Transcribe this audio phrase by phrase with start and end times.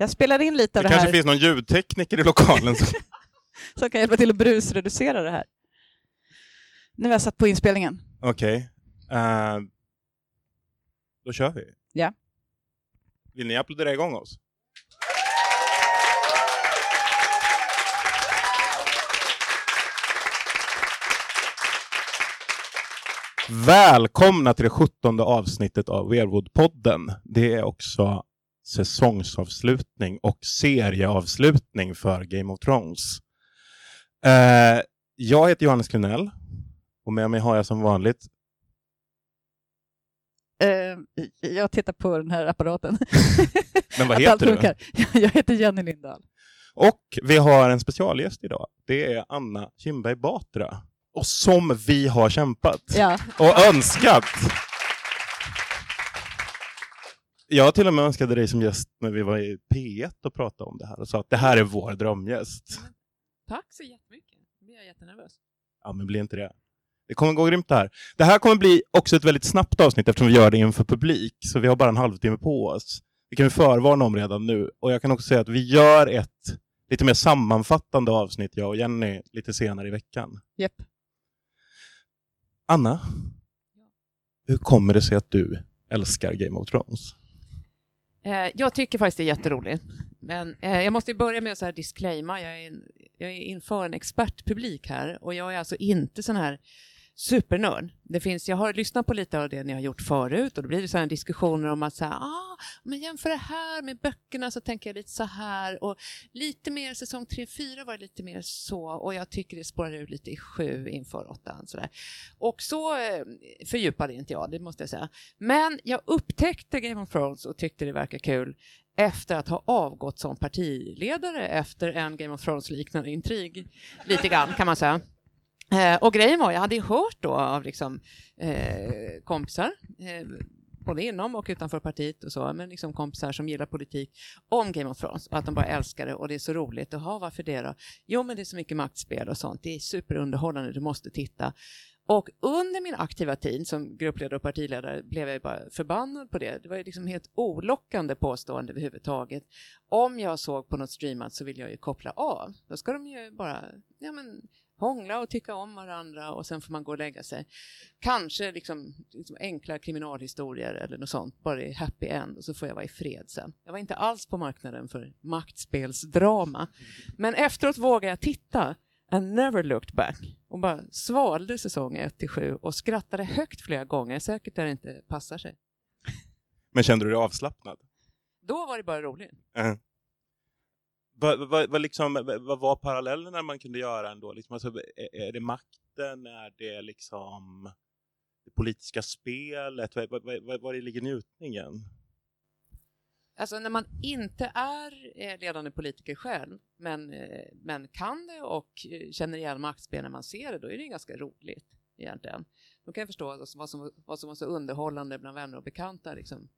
[0.00, 2.76] Jag spelar in lite av Det det, kanske här finns någon ljudtekniker i lokalen
[3.74, 5.44] som kan hjälpa till att brusreducera det här.
[6.96, 8.00] Nu har jag satt på inspelningen.
[8.20, 8.68] Okej.
[9.10, 9.58] Eh,
[11.24, 11.64] då kör vi.
[11.92, 12.12] Ja.
[13.34, 14.38] Vill ni applådera igång oss?
[23.66, 27.14] Välkomna till det sjuttonde avsnittet av Weirwood-podden.
[27.24, 28.24] Det är också
[28.74, 33.18] säsongsavslutning och serieavslutning för Game of Thrones.
[34.26, 34.80] Eh,
[35.16, 36.30] jag heter Johannes Klenell
[37.06, 38.26] och med mig har jag som vanligt
[40.62, 40.98] Eh,
[41.50, 42.98] jag tittar på den här apparaten.
[43.98, 44.52] Men vad heter du?
[44.52, 44.74] funkar.
[45.20, 46.22] Jag heter Jenny Lindahl.
[46.74, 48.66] Och vi har en specialgäst idag.
[48.86, 50.82] Det är Anna Kinberg Batra.
[51.14, 53.18] Och som vi har kämpat Ja.
[53.38, 54.24] och önskat.
[57.52, 60.70] Jag till och med önskade dig som gäst när vi var i P1 och pratade
[60.70, 62.80] om det här och sa att det här är vår drömgäst.
[63.48, 64.38] Tack så jättemycket.
[64.60, 65.32] Nu blir jag jättenervös.
[65.84, 66.52] Ja, men bli inte det.
[67.08, 67.90] Det kommer gå grymt det här.
[68.16, 71.34] Det här kommer bli också ett väldigt snabbt avsnitt eftersom vi gör det inför publik,
[71.40, 73.02] så vi har bara en halvtimme på oss.
[73.30, 74.70] Det kan vi förvarna om redan nu.
[74.80, 76.58] Och jag kan också säga att vi gör ett
[76.90, 80.40] lite mer sammanfattande avsnitt, jag och Jenny, lite senare i veckan.
[80.56, 80.82] Japp.
[82.68, 83.00] Anna,
[84.46, 87.19] hur kommer det sig att du älskar Game of Thrones?
[88.22, 89.82] Eh, jag tycker faktiskt det är jätteroligt.
[90.20, 92.40] Men eh, jag måste börja med att så här disclaima.
[92.40, 92.72] Jag är,
[93.18, 96.58] jag är inför en expertpublik här och jag är alltså inte sån här
[97.14, 97.92] supernörd.
[98.02, 100.68] Det finns, jag har lyssnat på lite av det ni har gjort förut och då
[100.68, 104.50] blir det sådana diskussioner om att så här, ah, men jämför det här med böckerna
[104.50, 105.96] så tänker jag lite så här och
[106.32, 110.06] lite mer säsong 3-4 var det lite mer så och jag tycker det spårar ur
[110.06, 111.88] lite i 7 inför 8 så där.
[112.38, 113.24] Och så eh,
[113.66, 115.08] fördjupade inte jag, det måste jag säga.
[115.38, 118.56] Men jag upptäckte Game of Thrones och tyckte det verkar kul
[118.96, 123.68] efter att ha avgått som partiledare efter en Game of Thrones-liknande intrig.
[124.04, 125.00] Lite grann kan man säga.
[125.72, 128.00] Eh, och grejen var, jag hade ju hört då av liksom,
[128.40, 130.26] eh, kompisar, eh,
[130.84, 134.10] både inom och utanför partiet och så, men liksom kompisar som gillar politik,
[134.48, 136.88] om Game of Thrones och att de bara älskar det och det är så roligt.
[136.92, 137.74] Jaha, varför det då?
[138.06, 139.62] Jo, men det är så mycket maktspel och sånt.
[139.62, 141.52] Det är superunderhållande, du måste titta.
[142.06, 146.62] Och under min aktiva tid som gruppledare och partiledare blev jag bara förbannad på det.
[146.62, 149.44] Det var ju liksom helt olockande påstående överhuvudtaget.
[149.88, 152.52] Om jag såg på något streamat så vill jag ju koppla av.
[152.68, 153.64] Då ska de ju bara
[153.98, 154.42] ja, men,
[154.80, 157.46] hångla och tycka om varandra och sen får man gå och lägga sig.
[157.98, 162.68] Kanske liksom, liksom enkla kriminalhistorier eller något sånt, bara i happy end och så får
[162.68, 163.52] jag vara i fred sen.
[163.64, 166.68] Jag var inte alls på marknaden för maktspelsdrama.
[167.18, 168.76] Men efteråt vågade jag titta
[169.10, 170.16] and never looked back
[170.48, 174.70] och bara svalde säsong 1 till 7 och skrattade högt flera gånger, säkert där det
[174.70, 175.56] inte passar sig.
[176.72, 177.78] Men kände du dig avslappnad?
[178.42, 179.32] Då var det bara roligt.
[179.58, 179.74] Uh.
[181.20, 184.32] Vad, vad, vad, liksom, vad var parallellerna man kunde göra ändå?
[184.32, 186.26] Liksom, alltså, är, är det makten?
[186.26, 187.70] Är det liksom
[188.44, 189.96] det politiska spelet?
[189.96, 191.84] Var, var, var, var ligger njutningen?
[193.36, 198.86] Alltså när man inte är eh, ledande politiker själv, men, eh, men kan det och
[198.90, 201.66] eh, känner igen maktspel när man ser det, då är det ganska roligt
[201.96, 202.44] egentligen.
[202.84, 205.64] Då kan jag förstå alltså, vad som, vad som var så underhållande bland vänner och
[205.64, 206.48] bekanta liksom,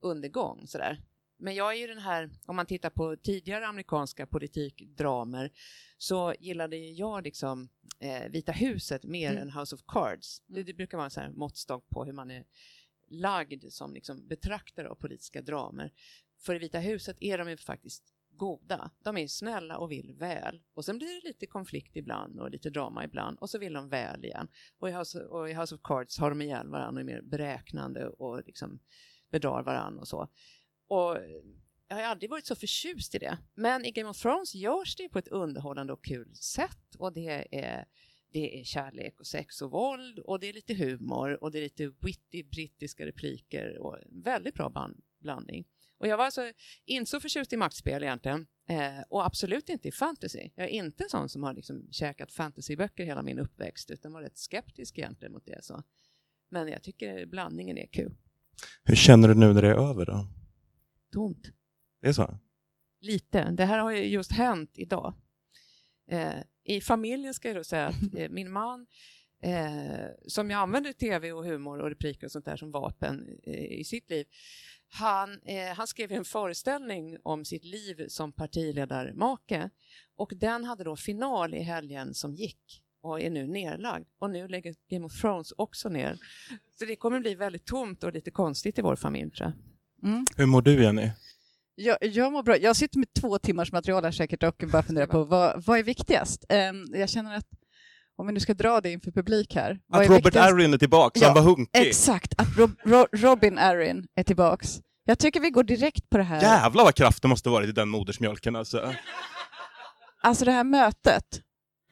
[0.00, 0.66] undergång.
[0.66, 1.02] Sådär.
[1.38, 5.52] Men jag är ju den här, om man tittar på tidigare amerikanska politikdramer
[5.98, 7.68] så gillade jag liksom
[8.00, 9.42] eh, Vita huset mer Mm.
[9.42, 10.42] än House of Cards.
[10.46, 12.44] Det, det brukar vara en här måttstock på hur man är
[13.08, 15.92] lagd som liksom betraktare av politiska dramer.
[16.38, 18.90] För i Vita huset är de ju faktiskt goda.
[18.98, 20.62] De är snälla och vill väl.
[20.74, 23.88] Och sen blir det lite konflikt ibland och lite drama ibland och så vill de
[23.88, 24.48] väl igen.
[24.78, 27.22] Och i House, och i House of Cards har de ihjäl varandra och är mer
[27.22, 28.78] beräknande och liksom
[29.30, 30.28] bedrar varandra och så.
[30.88, 31.16] Och
[31.88, 33.38] jag har aldrig varit så förtjust i det.
[33.54, 37.48] Men i Game of Thrones görs det på ett underhållande och kul sätt och det
[37.50, 37.84] är
[38.32, 41.62] det är kärlek och sex och våld och det är lite humor och det är
[41.62, 45.64] lite witty brittiska repliker och en väldigt bra band, blandning.
[45.98, 46.52] Och jag var alltså
[46.84, 50.50] inte så förtjust i maktspel egentligen eh, och absolut inte i fantasy.
[50.54, 54.22] Jag är inte en sån som har liksom käkat fantasyböcker hela min uppväxt utan var
[54.22, 55.64] rätt skeptisk egentligen mot det.
[55.64, 55.82] Så.
[56.48, 58.14] Men jag tycker blandningen är kul.
[58.84, 60.28] Hur känner du nu när det är över då?
[61.12, 61.52] Tomt.
[62.00, 62.38] Det är så?
[63.00, 63.50] Lite.
[63.50, 65.14] Det här har ju just hänt idag.
[66.10, 68.86] Eh, I familjen ska jag då säga att eh, min man,
[69.42, 73.64] eh, som jag använder tv och humor och repliker och sånt där som vapen eh,
[73.64, 74.26] i sitt liv,
[74.88, 79.70] han, eh, han skrev en föreställning om sitt liv som partiledarmake
[80.16, 84.08] och den hade då final i helgen som gick och är nu nerlagd.
[84.18, 86.18] Och nu lägger Game of Thrones också ner.
[86.78, 89.75] Så det kommer bli väldigt tomt och lite konstigt i vår familj tror jag.
[90.02, 90.26] Mm.
[90.36, 91.10] Hur mår du Jenny?
[91.74, 92.56] Jag, jag mår bra.
[92.56, 95.82] Jag sitter med två timmars material här säkert och bara funderar på vad, vad är
[95.82, 96.44] viktigast?
[96.48, 97.46] Um, jag känner att
[98.16, 99.78] om vi nu ska dra det inför publik här.
[99.92, 100.52] Att Robert viktigast?
[100.52, 101.86] Arryn är tillbaka, ja, han var hunkig.
[101.86, 104.80] Exakt, att Rob, Ro, Robin Arryn är tillbaks.
[105.04, 106.42] Jag tycker vi går direkt på det här.
[106.42, 108.94] Jävlar vad kraft det måste varit i den modersmjölken alltså.
[110.22, 111.42] Alltså det här mötet.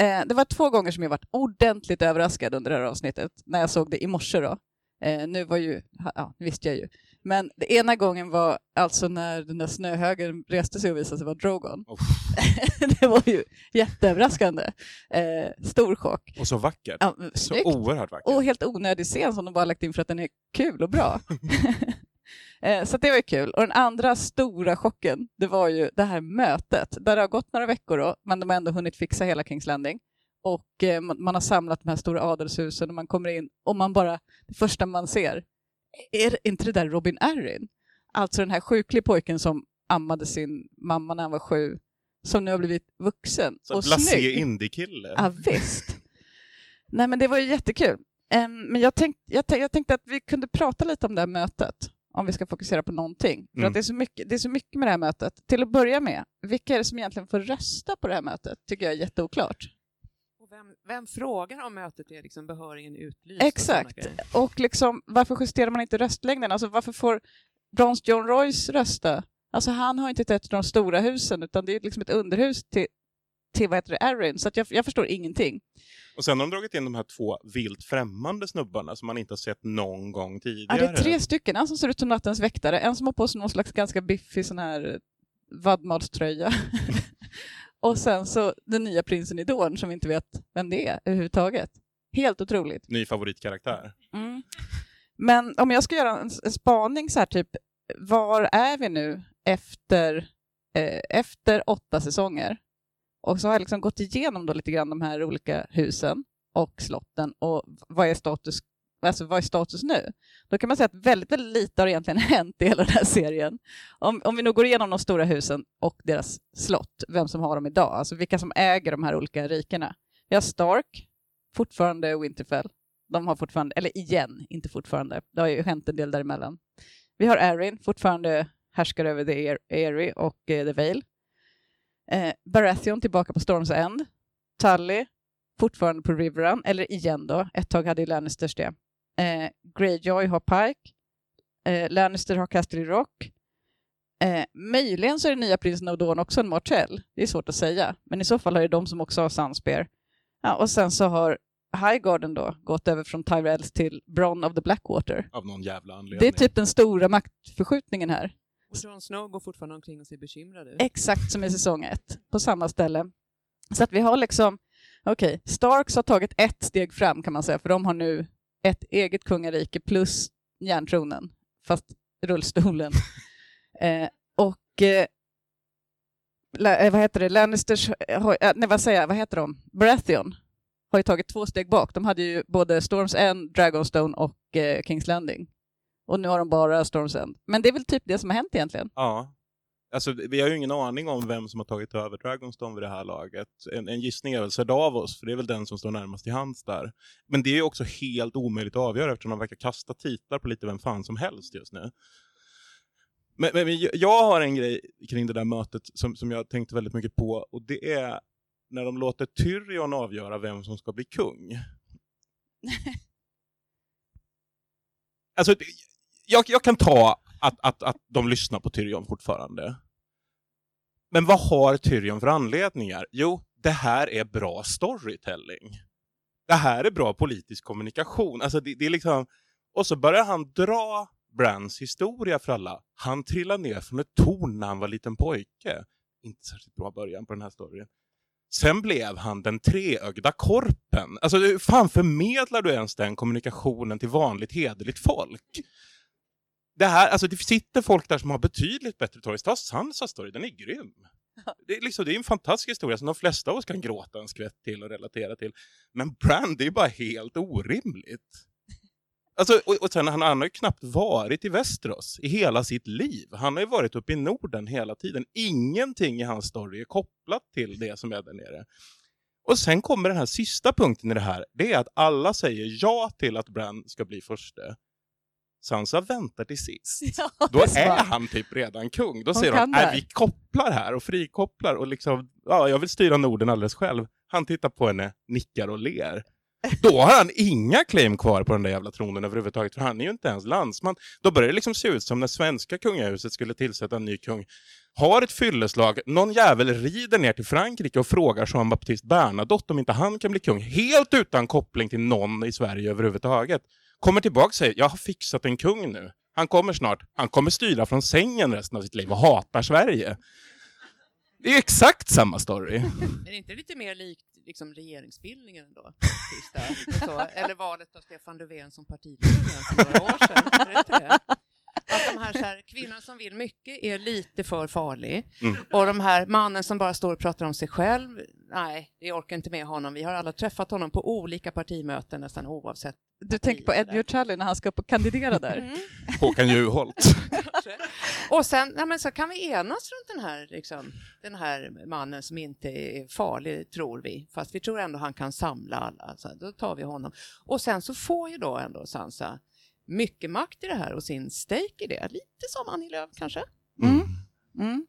[0.01, 3.61] Eh, det var två gånger som jag varit ordentligt överraskad under det här avsnittet, när
[3.61, 4.57] jag såg det i morse då.
[5.05, 5.81] Eh, nu var ju,
[6.15, 6.89] ja, visste jag ju.
[7.25, 11.25] Men det ena gången var alltså när den där snöhögen reste sig och visade sig
[11.25, 11.85] vara Drogon.
[11.87, 11.99] Oh.
[13.01, 14.63] det var ju jätteöverraskande.
[15.11, 16.37] Eh, stor chock.
[16.41, 16.97] Och så vackert.
[17.01, 18.35] Ja, så oerhört vackert.
[18.35, 20.91] Och helt onödig scen som de bara lagt in för att den är kul och
[20.91, 21.21] bra.
[22.63, 23.51] eh, så det var ju kul.
[23.51, 27.53] Och den andra stora chocken, det var ju det här mötet, där det har gått
[27.53, 29.99] några veckor då, men de har ändå hunnit fixa hela Kings Landing
[30.45, 33.93] och eh, man, har samlat de här stora adelshusen och man kommer in och man
[33.93, 35.45] bara, det första man ser,
[36.13, 37.69] är inte det där Robin Arryn?
[38.13, 41.79] Alltså den här sjukliga pojken som ammade sin mamma när han var sju,
[42.27, 44.39] som nu har blivit vuxen Så och snygg.
[44.39, 45.15] indie-kille.
[45.17, 45.97] Ja, visst.
[46.93, 47.99] Nej men det var ju jättekul.
[48.35, 51.27] Um, men jag, tänk, jag, jag, tänkte att vi kunde prata lite om det här
[51.27, 53.47] mötet, om vi ska fokusera på någonting.
[53.53, 53.69] För mm.
[53.69, 55.47] att det är, så mycket, det är så mycket med det här mötet.
[55.47, 58.59] Till att börja med, vilka är det som egentligen får rösta på det här mötet?
[58.69, 59.69] tycker jag är jätteoklart.
[60.55, 63.43] Vem, vem, frågar om mötet är liksom behörigen utlyst?
[63.43, 64.07] Exakt.
[64.33, 66.53] Och, och liksom, varför justerar man inte röstlängden?
[66.53, 67.21] Alltså, varför får
[67.77, 69.23] Brons John Royce rösta?
[69.53, 72.65] Alltså, han har inte ett av de stora husen, utan det är liksom ett underhus
[72.65, 72.87] till,
[73.55, 74.39] till vad heter det, Arryn.
[74.39, 75.61] Så jag, jag förstår ingenting.
[76.17, 79.33] Och sen har de dragit in de här två vilt främmande snubbarna som man inte
[79.33, 80.79] har sett någon gång tidigare.
[80.81, 81.57] Ja, det är tre stycken.
[81.57, 84.01] En som ser ut som nattens väktare, en som har på sig någon slags ganska
[84.01, 85.01] biffig sån här
[85.51, 86.53] vadmalströja.
[87.85, 91.01] Och sen så den nya prinsen i Dorn som vi inte vet vem det är
[91.05, 91.71] överhuvudtaget.
[92.13, 92.89] Helt otroligt.
[92.89, 93.93] Ny favoritkaraktär.
[94.13, 94.43] Mm.
[95.17, 97.49] Men om jag ska göra en, en spaning så här typ,
[97.99, 100.17] var är vi nu efter,
[100.75, 102.57] eh, efter åtta säsonger?
[103.23, 106.83] Och så har jag liksom gått igenom då lite grann de här olika husen och
[106.83, 108.59] slotten och vad är status
[109.09, 110.13] alltså vad är status nu?
[110.49, 113.05] Då kan man säga att väldigt, väldigt lite har egentligen hänt i hela den här
[113.05, 113.59] serien.
[113.99, 117.55] Om, om vi nu går igenom de stora husen och deras slott, vem som har
[117.55, 119.95] dem idag, alltså vilka som äger de här olika rikena.
[120.29, 121.09] Vi har Stark,
[121.57, 122.69] fortfarande Winterfell.
[123.09, 125.21] De har fortfarande, eller igen, inte fortfarande.
[125.33, 126.59] Det har ju hänt en del däremellan.
[127.19, 131.03] Vi har Arryn, fortfarande härskar över The Eyrie och eh, The Vale.
[132.11, 134.07] Eh, Baratheon tillbaka på Storms End.
[134.63, 135.07] Tully,
[135.61, 137.49] fortfarande på Riverrun, eller igen då.
[137.55, 138.73] Ett tag hade ju Lannisters det.
[139.17, 140.91] Eh, Greyjoy har Pike.
[141.69, 143.33] Eh, Lannister har Casterly Rock.
[144.25, 147.03] Eh, möjligen så är den nya prinsen av Dawn också en Martell.
[147.17, 147.97] Det är svårt att säga.
[148.05, 149.89] Men i så fall är det de som också har Sunspear.
[150.43, 151.39] Ja, och sen så har
[151.77, 155.29] Highgarden då gått över från Tyrells till Bronn of the Blackwater.
[155.33, 156.19] Av någon jävla anledning.
[156.21, 158.35] Det är typ den stora maktförskjutningen här.
[158.71, 160.83] Och Jon Snow går fortfarande omkring och ser bekymrad ut.
[160.83, 163.11] Exakt som i säsong ett, på samma ställe.
[163.71, 164.59] Så att vi har liksom,
[165.05, 168.27] okej, okay, Starks har tagit ett steg fram kan man säga, för de har nu
[168.65, 170.29] ett eget kungarike plus
[170.61, 171.33] järntronen,
[171.67, 171.85] fast
[172.27, 172.93] rullstolen.
[173.81, 175.07] eh, och eh,
[176.87, 180.35] eh, vad heter det, Lannisters, eh, nej vad säger jag, vad heter de, Baratheon
[180.95, 181.95] har ju tagit två steg bak.
[181.95, 185.47] De hade ju både Storms End, Dragonstone och eh, Kings Landing.
[186.07, 187.37] Och nu har de bara Storms End.
[187.47, 188.91] Men det är väl typ det som har hänt egentligen?
[188.95, 189.35] Ja.
[189.95, 192.89] Alltså, vi har ju ingen aning om vem som har tagit över Dragonstone vid det
[192.89, 193.49] här laget.
[193.73, 196.33] En, en gissning är väl Cerdavos, för det är väl den som står närmast till
[196.33, 196.93] hands där.
[197.27, 200.49] Men det är ju också helt omöjligt att avgöra eftersom de verkar kasta titlar på
[200.49, 201.91] lite vem fan som helst just nu.
[203.37, 206.95] Men, men jag har en grej kring det där mötet som, som jag tänkte väldigt
[206.95, 208.21] mycket på och det är
[208.71, 211.53] när de låter Tyrion avgöra vem som ska bli kung.
[215.37, 215.55] alltså,
[216.27, 219.77] jag, jag kan ta att, att, att de lyssnar på Tyrion fortfarande.
[221.15, 223.07] Men vad har Tyrion för anledningar?
[223.13, 225.71] Jo, det här är bra storytelling.
[226.49, 228.43] Det här är bra politisk kommunikation.
[228.43, 229.27] Alltså det, det är liksom...
[229.75, 232.81] Och så börjar han dra Brands historia för alla.
[232.95, 235.85] Han trillade ner från ett torn när han var liten pojke.
[236.23, 237.87] Inte särskilt bra början på den här storyn.
[238.55, 241.19] Sen blev han den treögda korpen.
[241.23, 245.61] Alltså hur fan förmedlar du ens den kommunikationen till vanligt hederligt folk?
[246.77, 249.43] Det här, alltså det sitter folk där som har betydligt bättre stories.
[249.43, 250.93] Ta Sansas story, den är grym.
[251.67, 254.19] Det är, liksom, det är en fantastisk historia som de flesta av oss kan gråta
[254.21, 255.53] en skvätt till och relatera till.
[255.95, 258.47] Men Brand, det är bara helt orimligt.
[259.37, 262.87] Alltså, och, och sen, han, han har ju knappt varit i Västerås i hela sitt
[262.87, 263.29] liv.
[263.33, 265.25] Han har ju varit uppe i Norden hela tiden.
[265.35, 268.65] Ingenting i hans story är kopplat till det som är där nere.
[269.49, 271.45] Och sen kommer den här sista punkten i det här.
[271.53, 274.77] Det är att alla säger ja till att Brand ska bli förste.
[275.65, 277.01] Sansa väntar till sist.
[277.19, 278.07] Ja, Då är är smart.
[278.07, 279.25] han typ redan kung.
[279.25, 279.67] Då Hon säger de, det.
[279.67, 284.07] nej vi kopplar här och frikopplar och liksom, ja jag vill styra Norden alldeles själv.
[284.29, 286.23] Han tittar på henne, nickar och ler.
[286.83, 290.05] Då har han inga claim kvar på den där jävla tronen överhuvudtaget, för han är
[290.05, 290.95] ju inte ens landsman.
[291.23, 294.45] Då börjar det liksom se ut som när svenska kungahuset skulle tillsätta en ny kung.
[294.95, 299.79] Har ett fylleslag, någon jävel rider ner till Frankrike och frågar Jean Baptiste Bernadotte om
[299.79, 303.63] inte han kan bli kung, helt utan koppling till någon i Sverige överhuvudtaget.
[304.05, 306.13] Kommer tillbaka och säger, jag har fixat en kung nu.
[306.35, 310.17] Han kommer snart, han kommer styra från sängen resten av sitt liv och hatar Sverige.
[311.39, 312.79] Det är exakt samma story.
[312.79, 315.93] Men är det inte lite mer likt liksom, regeringsbildningen då?
[316.35, 321.21] Sista, och så, eller valet av Stefan Löfven som partiledare för några år sedan?
[321.87, 325.57] Att de här, så här kvinnan som vill mycket är lite för farlig Mm.
[325.73, 328.21] och de här mannen som bara står och pratar om sig själv,
[328.51, 329.95] nej, vi orkar inte med honom.
[329.95, 332.97] Vi har alla träffat honom på olika partimöten nästan oavsett.
[333.21, 335.57] Du tänker på Edmure Tully när han ska upp och kandidera där?
[335.57, 335.77] Mm.
[336.21, 337.05] Håkan Juholt.
[338.31, 340.93] Och sen nej men så kan vi enas runt den här, liksom,
[341.23, 344.29] den här mannen som inte är farlig, tror vi.
[344.35, 346.17] Fast vi tror ändå han kan samla alla.
[346.17, 347.13] Så då tar vi honom.
[347.45, 349.41] Och sen så får ju då ändå Sansa
[349.87, 352.09] mycket makt i det här och sin stake i det.
[352.11, 353.43] Lite som Annie Lööf kanske.
[353.83, 354.01] Mm.
[354.59, 354.87] Mm.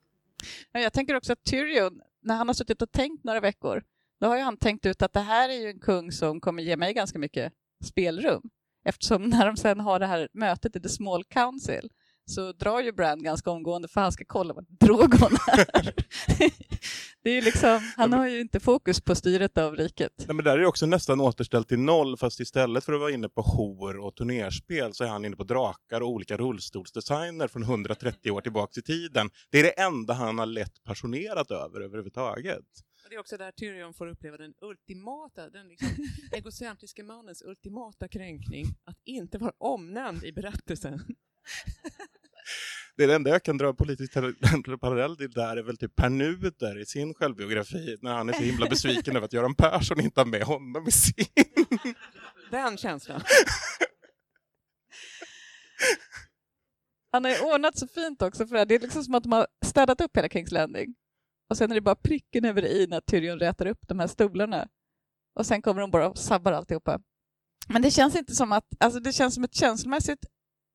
[0.71, 3.83] Ja, Jag tänker också att Tyrion, när han har suttit och tänkt några veckor,
[4.19, 6.63] då har ju han tänkt ut att det här är ju en kung som kommer
[6.63, 7.53] ge mig ganska mycket
[7.83, 8.41] spelrum.
[8.85, 11.89] Eftersom när de sen har det här mötet i The Small Council
[12.27, 15.93] så drar ju Bran ganska omgående för han ska kolla vad Drogon är.
[17.23, 20.11] det är liksom, han har ju inte fokus på styret av riket.
[20.17, 23.11] Nej, men där är det också nästan återställt till noll, fast istället för att vara
[23.11, 27.63] inne på hor och turnerspel så är han inne på drakar och olika rullstolsdesigner från
[27.63, 29.29] 130 år tillbaka i tiden.
[29.51, 32.65] Det är det enda han har lett passionerat över överhuvudtaget.
[33.05, 35.89] Och det är också där Tyrion får uppleva den ultimata, den liksom
[36.31, 40.99] egocentriske mannens ultimata kränkning, att inte vara omnämnd i berättelsen.
[42.97, 44.13] Det är det enda jag kan dra politisk
[44.81, 48.43] parallell till där är väl typ Per Nuder i sin självbiografi när han är så
[48.43, 51.25] himla besviken över att Göran Persson inte har med honom i sin.
[52.51, 53.21] Den känslan.
[57.11, 58.65] Han har ju ordnat så fint också för det.
[58.65, 60.95] Det är liksom som att de har städat upp hela Kings Landing.
[61.49, 64.67] Och sen är det bara pricken över i när Tyrion rätar upp de här stolarna.
[65.35, 66.99] Och sen kommer de bara och sabbar alltihopa.
[67.67, 70.25] Men det känns inte som att, alltså det känns som ett känslomässigt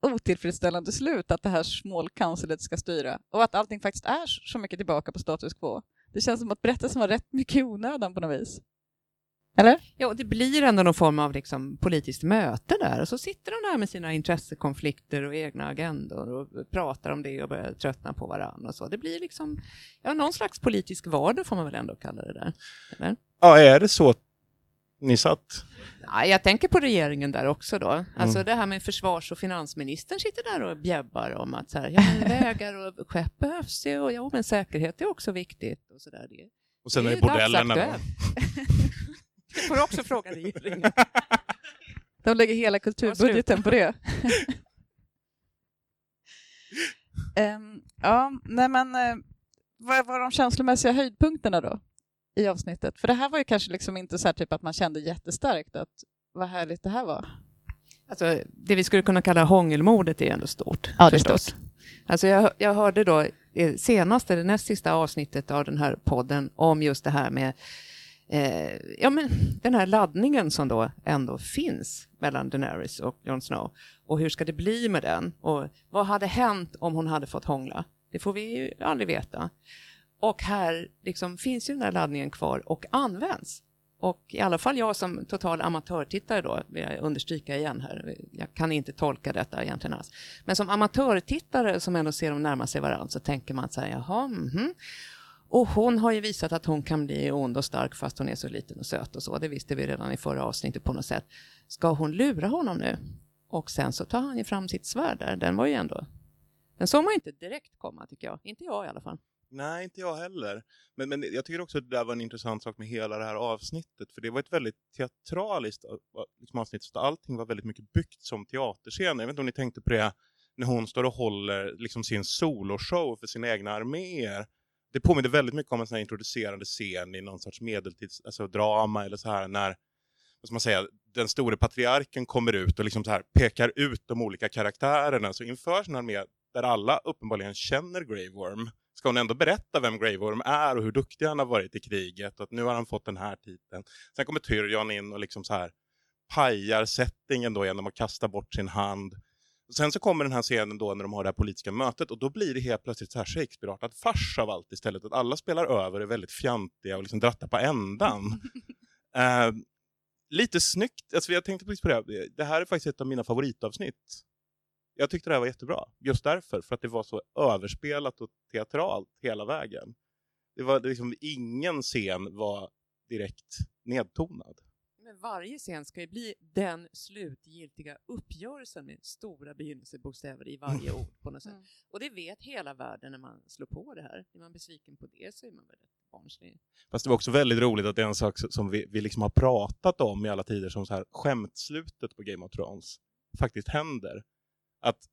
[0.07, 4.59] otillfredsställande slut att det här small councilet ska styra och att allting faktiskt är så
[4.59, 5.83] mycket tillbaka på status quo.
[6.13, 8.61] Det känns som att berättelsen var rätt mycket i onödan på något vis.
[9.57, 9.81] Eller?
[9.97, 13.51] Ja, och det blir ändå någon form av liksom politiskt möte där och så sitter
[13.53, 18.13] de där med sina intressekonflikter och egna agendor och pratar om det och börjar tröttna
[18.13, 18.89] på varandra och så.
[18.89, 19.61] Det blir liksom,
[20.03, 22.53] ja, någon slags politisk vardag får man väl ändå kalla det där.
[22.99, 23.17] Eller?
[23.41, 24.15] Ja, är det så
[25.01, 25.65] ni satt?
[26.07, 28.05] Ja, jag tänker på regeringen där också då.
[28.17, 28.47] Alltså Mm.
[28.47, 32.03] det här med försvars och finansministern sitter där och bjäbbar om att så här, ja,
[32.29, 36.27] vägar och skepp behövs ju och ja, men säkerhet är också viktigt och så där.
[36.31, 36.49] Det,
[36.85, 37.75] Och sen det är ju det bordellerna
[39.69, 40.93] får du också fråga regeringen.
[42.25, 43.95] De lägger hela kulturbudgeten på det.
[47.37, 49.15] Ehm, ja, nej men eh,
[49.79, 51.81] vad var de känslomässiga höjdpunkterna då
[52.37, 52.99] i avsnittet?
[52.99, 55.77] För det här var ju kanske liksom inte så här typ att man kände jättestarkt
[55.77, 55.89] att
[56.33, 57.29] vad härligt det här var.
[58.09, 60.91] Alltså, det vi skulle kunna kalla hångelmordet är ändå stort.
[60.99, 61.43] Ja, det är förstås.
[61.43, 61.61] stort.
[62.07, 63.27] Alltså jag, jag hörde då
[63.77, 67.53] senaste, det näst sista avsnittet av den här podden om just det här med
[68.33, 69.29] eh, ja, men
[69.63, 73.73] den här laddningen som då ändå finns mellan Daenerys och Jon Snow.
[74.07, 75.33] Och hur ska det bli med den?
[75.41, 77.85] Och vad hade hänt om hon hade fått hångla?
[78.13, 79.51] Det får vi ju aldrig veta.
[80.21, 83.63] Och här liksom finns ju den här laddningen kvar och används.
[84.01, 88.55] Och i alla fall jag som total amatörtittare då, vill jag understryka igen här, jag
[88.55, 90.11] kan inte tolka detta egentligen alls.
[90.45, 93.89] Men som amatörtittare som ändå ser dem närma sig varandra så tänker man så här,
[93.89, 94.75] jaha, mhm.
[95.53, 98.35] Och hon har ju visat att hon kan bli ond och stark fast hon är
[98.35, 99.39] så liten och söt och så.
[99.39, 101.25] Det visste vi redan i förra avsnittet på något sätt.
[101.67, 102.97] Ska hon lura honom nu?
[103.49, 105.37] Och sen så tar han ju fram sitt svärd där.
[105.37, 106.07] Den var ju ändå...
[106.79, 108.41] Den såg man ju inte direkt komma tycker jag.
[108.43, 109.19] Inte jag i alla fall.
[109.49, 110.63] Nej, inte jag heller.
[110.97, 113.25] Men, men jag tycker också att det där var en intressant sak med hela det
[113.25, 114.13] här avsnittet.
[114.15, 115.99] För det var ett väldigt teatraliskt äh, äh,
[116.41, 116.83] liksom, avsnitt.
[116.83, 119.23] Så allting var väldigt mycket byggt som teaterscener.
[119.23, 120.13] Jag vet inte om ni tänkte på det
[120.57, 124.47] när hon står och håller liksom, sin soloshow för sina egna arméer.
[124.93, 128.47] Det påminner väldigt mycket om en sån här introducerande scen i någon sorts medeltids alltså,
[128.47, 129.77] drama eller så här när
[130.41, 134.03] vad ska man säga, den store patriarken kommer ut och liksom så här pekar ut
[134.07, 135.33] de olika karaktärerna.
[135.33, 139.99] Så inför sin armé, där alla uppenbarligen känner Graveworm, Worm, ska hon ändå berätta vem
[139.99, 142.75] Graveworm Worm är och hur duktig han har varit i kriget och att nu har
[142.75, 143.85] han fått den här titeln.
[144.17, 145.71] Sen kommer Tyrion in och liksom så här
[146.35, 149.15] pajar settingen då genom att kasta bort sin hand.
[149.77, 152.19] Sen så kommer den här scenen då när de har det här politiska mötet och
[152.19, 155.05] då blir det helt plötsligt så här Shakespeare-artad fars av allt istället.
[155.05, 158.41] Att alla spelar över är väldigt fjantiga och liksom drattar på ändan.
[159.17, 159.53] Eh,
[160.31, 163.25] lite snyggt, alltså jag tänkte precis på det, det här är faktiskt ett av mina
[163.25, 164.25] favoritavsnitt.
[164.95, 168.31] Jag tyckte det här var jättebra, just därför, för att det var så överspelat och
[168.53, 169.95] teatralt hela vägen.
[170.57, 172.71] Det var liksom, ingen scen var
[173.09, 174.61] direkt nedtonad.
[175.11, 181.21] Men varje scen ska ju bli den slutgiltiga uppgörelsen med stora begynnelsebokstäver i varje ord
[181.23, 181.53] på något sätt.
[181.53, 181.65] Mm.
[181.91, 184.25] Och det vet hela världen när man slår på det här.
[184.35, 186.61] Är man besviken på det så är man väldigt barnslig.
[186.91, 189.23] Fast det var också väldigt roligt att det är en sak som vi, vi liksom
[189.23, 192.97] har pratat om i alla tider, som så här skämtslutet på Game of Thrones
[193.39, 194.23] faktiskt händer.
[194.81, 195.09] Att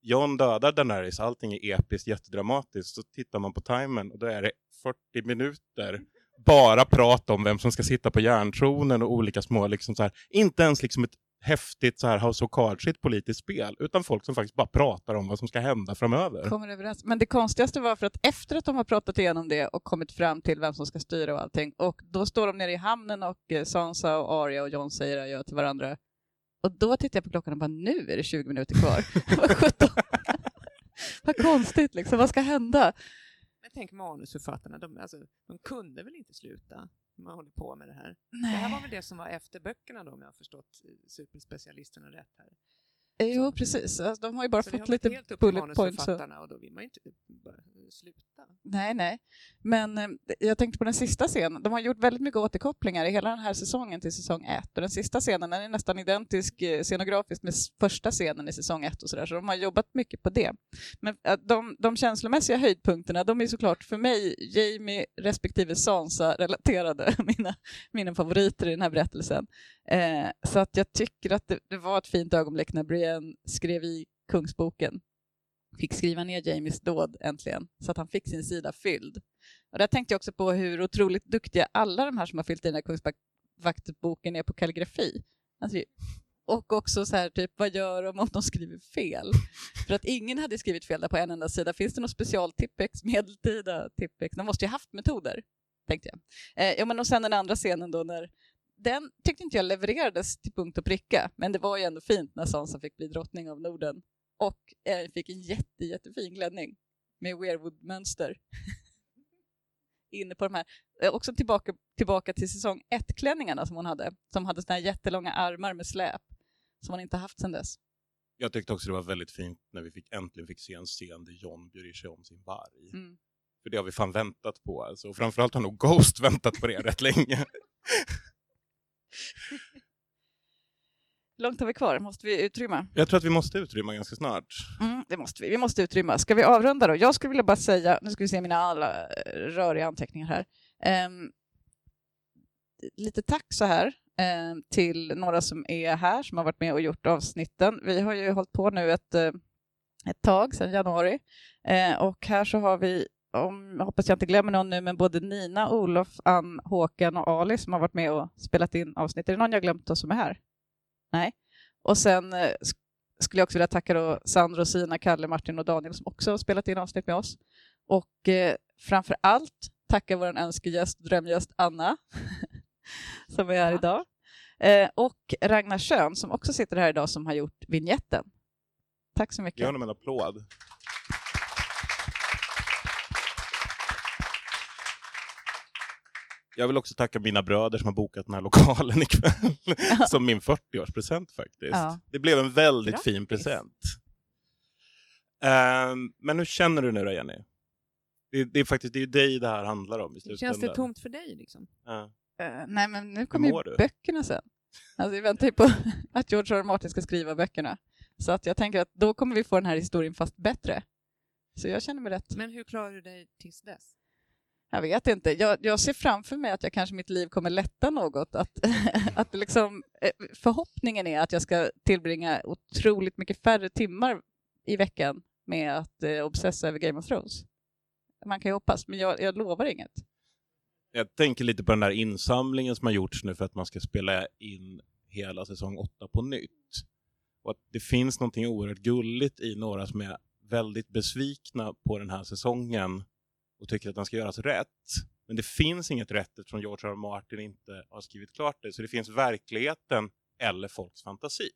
[0.00, 4.42] Jon dödar Daenerys, allting är episkt, jättedramatiskt, så tittar man på timern och då är
[4.42, 6.04] det 40 minuter
[6.44, 10.12] bara prat om vem som ska sitta på järntronen och olika små, liksom så här,
[10.30, 14.34] inte ens liksom ett häftigt så här House of Cards politiskt spel, utan folk som
[14.34, 16.48] faktiskt bara pratar om vad som ska hända framöver.
[16.48, 17.04] Kommer överens.
[17.04, 20.12] Men det konstigaste var för att efter att de har pratat igenom det och kommit
[20.12, 23.22] fram till vem som ska styra och allting, och då står de nere i hamnen
[23.22, 25.96] och eh, Sansa och Arya och Jon säger adjö till varandra.
[26.62, 29.04] Och då tittar jag på klockan och bara, nu är det 20 minuter kvar.
[29.36, 29.90] Vad.
[31.22, 32.92] Vad konstigt liksom, vad ska hända?
[33.74, 36.88] Tänk manusförfattarna, de, alltså, de kunde väl inte sluta?
[37.14, 38.08] Man håller på med det här.
[38.08, 38.56] Det Nej.
[38.56, 42.12] här var väl det som var efter böckerna då, om jag har förstått eh, superspecialisterna
[42.12, 42.48] rätt här.
[43.18, 44.00] Jo, precis.
[44.00, 45.78] Alltså, de har ju bara Så fått lite bullet points.
[45.78, 45.78] Och...
[45.78, 47.00] manusförfattarna och då vill man ju inte
[47.92, 48.22] sluta.
[48.64, 49.18] Nej, nej.
[49.64, 51.62] Men eh, jag tänkte på den sista scenen.
[51.62, 54.70] De har gjort väldigt mycket återkopplingar i hela den här säsongen till säsong ett.
[54.74, 58.84] Och den sista scenen den är nästan identisk eh, scenografiskt med första scenen i säsong
[58.84, 59.26] ett och sådär.
[59.26, 60.52] Så de har jobbat mycket på det.
[61.00, 67.14] Men eh, de, de känslomässiga höjdpunkterna, de är såklart för mig Jamie respektive Sansa relaterade,
[67.38, 67.54] mina,
[67.92, 69.46] mina favoriter i den här berättelsen.
[69.88, 73.01] Eh, så att jag tycker att det, det var ett fint ögonblick när Brienne
[73.46, 75.00] skrev i Kungsboken
[75.78, 79.20] fick skriva ner Jamies dåd äntligen, så att han fick sin sida fylld.
[79.72, 82.64] Och där tänkte jag också på hur otroligt duktiga alla de här som har fyllt
[82.64, 85.22] i den här Kungsvaktboken är på kalligrafi.
[85.60, 85.78] Alltså,
[86.46, 89.32] och också så här, typ, vad gör de om de skriver fel?
[89.86, 91.72] För att ingen hade skrivit fel där på en enda sida.
[91.72, 94.36] Finns det någon special-tippex, medeltida tippex?
[94.36, 95.42] De måste ju haft metoder,
[95.88, 96.20] tänkte jag.
[96.64, 98.28] Eh, ja, men och sen den andra scenen då när
[98.82, 102.34] den tyckte inte jag levererades till punkt och pricka, men det var ju ändå fint
[102.34, 104.02] när Sansa fick bli drottning av Norden
[104.36, 106.76] och eh, fick en jätte, jättefin klänning
[107.20, 108.34] med weirwood-mönster.
[110.10, 110.64] Inne på de här,
[111.02, 115.32] eh, också tillbaka, tillbaka till säsong 1-klänningarna som hon hade, som hade såna här jättelånga
[115.32, 116.22] armar med släp,
[116.86, 117.76] som hon inte haft sedan dess.
[118.36, 121.24] Jag tyckte också det var väldigt fint när vi fick, äntligen fick se en scen
[121.24, 122.90] där John bryr sig om sin varg.
[122.92, 123.18] Mm.
[123.62, 124.84] För det har vi fan väntat på.
[124.84, 125.08] Alltså.
[125.08, 127.46] Och framförallt har nog Ghost väntat på det rätt länge.
[131.38, 131.98] Långt har vi kvar?
[131.98, 132.86] Måste vi utrymma?
[132.94, 134.44] Jag tror att vi måste utrymma ganska snart.
[134.80, 135.50] Mm, det måste vi.
[135.50, 136.18] Vi måste utrymma.
[136.18, 136.96] Ska vi avrunda då?
[136.96, 140.44] Jag skulle vilja bara säga, nu ska vi se mina alla eh, röriga anteckningar här.
[140.84, 141.30] Ehm,
[142.96, 146.80] lite tack så här ehm, till några som är här, som har varit med och
[146.80, 147.80] gjort avsnitten.
[147.84, 149.30] Vi har ju hållit på nu ett, eh,
[150.06, 151.18] ett tag, sedan januari.
[151.68, 154.96] Eh, och här så har vi, om, jag hoppas jag inte glömmer någon nu, men
[154.96, 159.28] både Nina, Olof, Ann, Håkan och Ali som har varit med och spelat in avsnitt.
[159.28, 160.40] Är det någon jag glömt då som är här?
[161.12, 161.32] Nej.
[161.82, 162.50] Och sen eh,
[163.20, 166.38] skulle jag också vilja tacka då Sandro, Sina, Kalle, Martin och Daniel som också har
[166.38, 167.36] spelat in avsnitt med oss.
[167.88, 171.96] Och eh, framför allt tacka vår önskegäst, drömgäst Anna,
[173.28, 174.04] som är här idag.
[174.60, 178.24] Eh, och Ragnar Schön som också sitter här idag som har gjort vignetten.
[179.14, 179.60] Tack så mycket.
[179.60, 180.44] Ge honom en applåd.
[186.56, 189.56] Jag vill också tacka mina bröder som har bokat den här lokalen ikväll.
[190.08, 191.72] som min 40-årspresent faktiskt.
[191.72, 192.00] Ja.
[192.10, 193.12] Det blev en väldigt Grattis.
[193.12, 193.78] fin present.
[195.44, 197.44] Ehm, men hur känner du nu då Jenny?
[198.30, 200.54] Det, det är faktiskt det är ju dig det här handlar om i slutändan.
[200.54, 201.66] Känns det tomt för dig liksom?
[201.84, 202.12] Ja.
[202.40, 203.76] Eh, nej, men nu kommer ju du?
[203.78, 204.42] böckerna sen.
[204.96, 205.70] Alltså, vi väntar ju på
[206.12, 206.60] att George R.
[206.60, 206.64] R.
[206.64, 207.76] Martin ska skriva böckerna.
[208.18, 210.82] Så att jag tänker att då kommer vi få den här historien fast bättre.
[211.60, 213.96] Så jag känner mig rätt Men hur klarar du dig tills dess?
[214.74, 215.30] Jag vet inte.
[215.32, 218.34] Jag, jag ser framför mig att jag kanske mitt liv kommer lätta något.
[218.34, 218.58] Att,
[219.14, 224.20] att liksom, eh, förhoppningen är att jag ska tillbringa otroligt mycket färre timmar
[224.66, 227.44] i veckan med att eh, obsessa över Game of Thrones.
[228.26, 229.92] Man kan ju hoppas, men jag, jag lovar inget.
[230.92, 233.80] Jag tänker lite på den där insamlingen som har gjorts nu för att man ska
[233.80, 236.50] spela in hela säsong 8 på nytt.
[237.42, 240.16] Och att det finns någonting oerhört gulligt i några som är
[240.50, 243.04] väldigt besvikna på den här säsongen
[243.62, 244.68] och tycker att den ska göras rätt.
[245.26, 246.92] Men det finns inget rätt eftersom George R.
[246.92, 246.96] R.
[246.96, 248.72] Martin inte har skrivit klart det.
[248.72, 251.50] Så det finns verkligheten eller folks fantasi.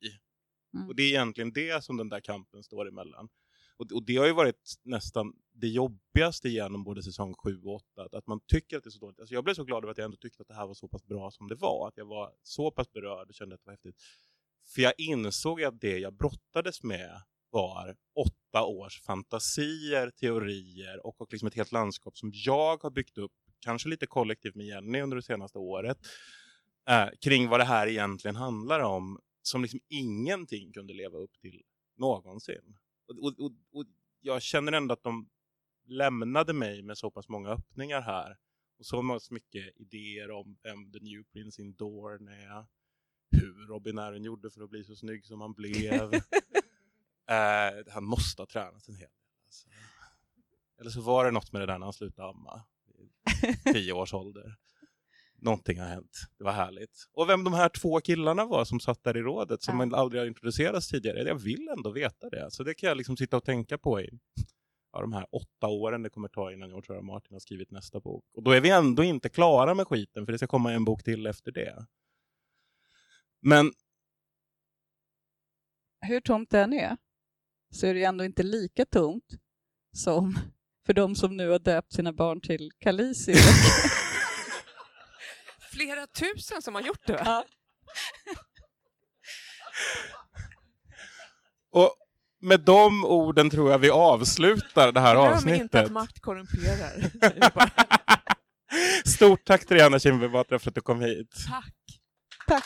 [0.73, 0.87] Mm.
[0.87, 3.29] Och det är egentligen det som den där kampen står emellan.
[3.77, 8.03] Och, och det har ju varit nästan det jobbigaste genom både säsong 7 och 8,
[8.05, 9.19] att, att man tycker att det är så dåligt.
[9.19, 10.87] Alltså jag blev så glad över att jag ändå tyckte att det här var så
[10.87, 13.65] pass bra som det var, att jag var så pass berörd och kände att det
[13.65, 13.95] var häftigt.
[14.75, 17.95] För jag insåg att det jag brottades med var
[18.57, 23.31] åtta års fantasier, teorier och, och liksom ett helt landskap som jag har byggt upp,
[23.59, 25.97] kanske lite kollektivt med Jenny under det senaste året,
[26.89, 31.61] eh, kring vad det här egentligen handlar om, som liksom ingenting kunde leva upp till
[31.97, 32.77] någonsin.
[33.07, 33.85] Och, och, och, och
[34.21, 35.29] jag känner ändå att de
[35.87, 38.37] lämnade mig med så pass många öppningar här
[38.79, 42.65] och så pass mycket idéer om vem The New Prince in Dorn är,
[43.31, 46.11] hur Robin Aron gjorde för att bli så snygg som han blev.
[47.29, 49.09] eh, han måste ha tränat en hel del.
[49.45, 49.67] Alltså.
[50.79, 52.63] Eller så var det något med det där när han slutade amma
[53.65, 54.55] i tio års ålder.
[55.39, 56.17] Någonting har hänt.
[56.37, 57.07] Det var härligt.
[57.11, 59.97] Och vem de här två killarna var som satt där i rådet som Ja.
[59.97, 61.23] aldrig har introducerats tidigare.
[61.23, 62.51] Jag vill ändå veta det.
[62.51, 64.19] Så det kan jag liksom sitta och tänka på i
[64.93, 66.97] ja, de här åtta åren det kommer ta innan George R.
[66.97, 67.01] R.
[67.01, 68.25] Martin har skrivit nästa bok.
[68.33, 71.03] Och då är vi ändå inte klara med skiten för det ska komma en bok
[71.03, 71.85] till efter det.
[73.41, 73.71] Men
[76.01, 76.97] Hur tomt det än är,
[77.77, 79.25] så är det ändå inte lika tomt
[79.95, 80.39] som
[80.85, 83.35] för de som nu har döpt sina barn till Khaleesi.
[85.71, 87.13] Flera tusen som har gjort det.
[87.13, 87.21] va?
[87.25, 87.45] Ja.
[91.81, 91.95] och
[92.41, 95.61] med de orden tror jag vi avslutar det här Glöm avsnittet.
[95.61, 97.11] inte att makt korrumperar.
[99.05, 101.35] Stort tack till dig Anna Kinberg Batra för att du kom hit.
[101.49, 101.73] Tack.
[102.47, 102.63] Tack.